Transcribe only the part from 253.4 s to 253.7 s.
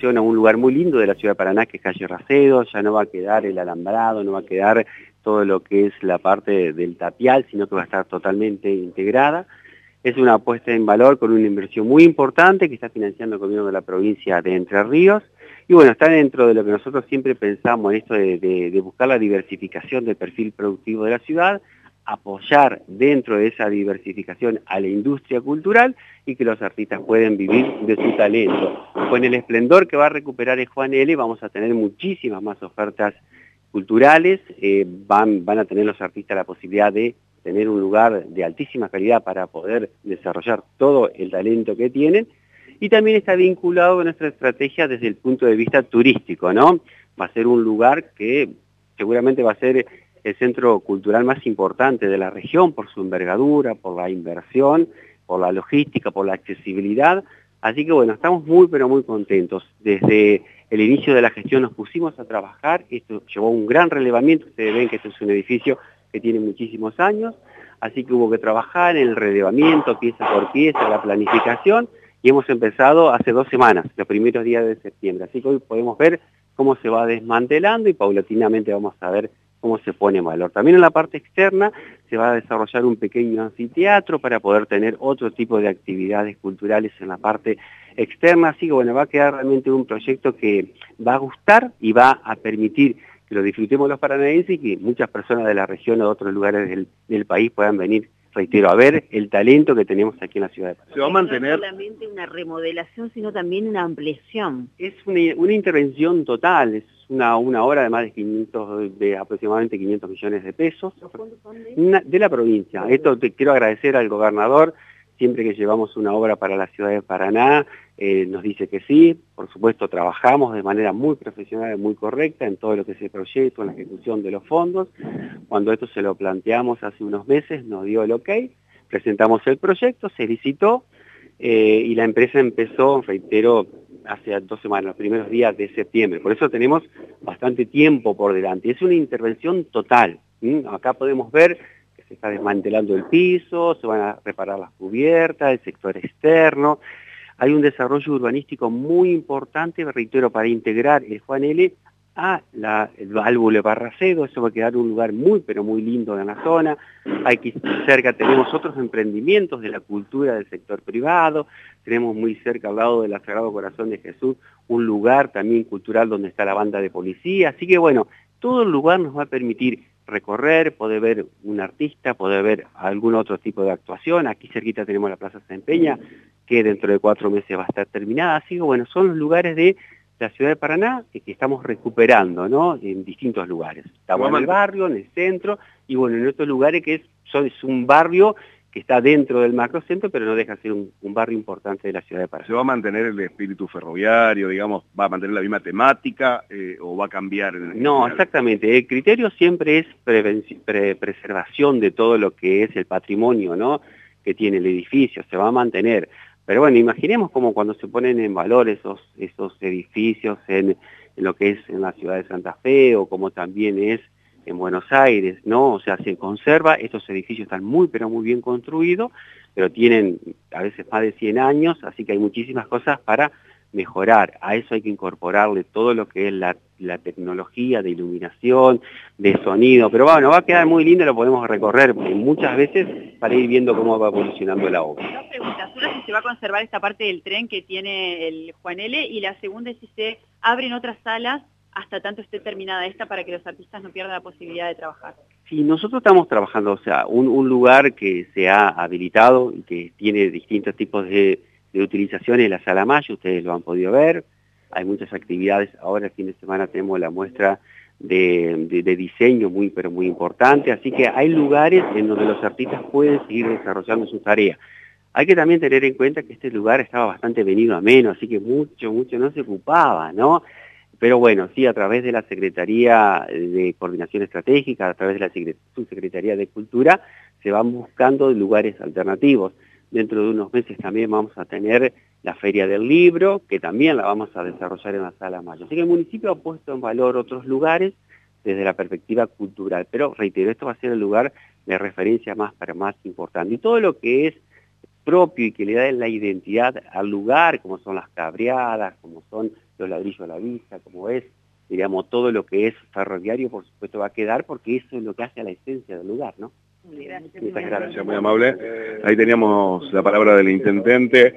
lo han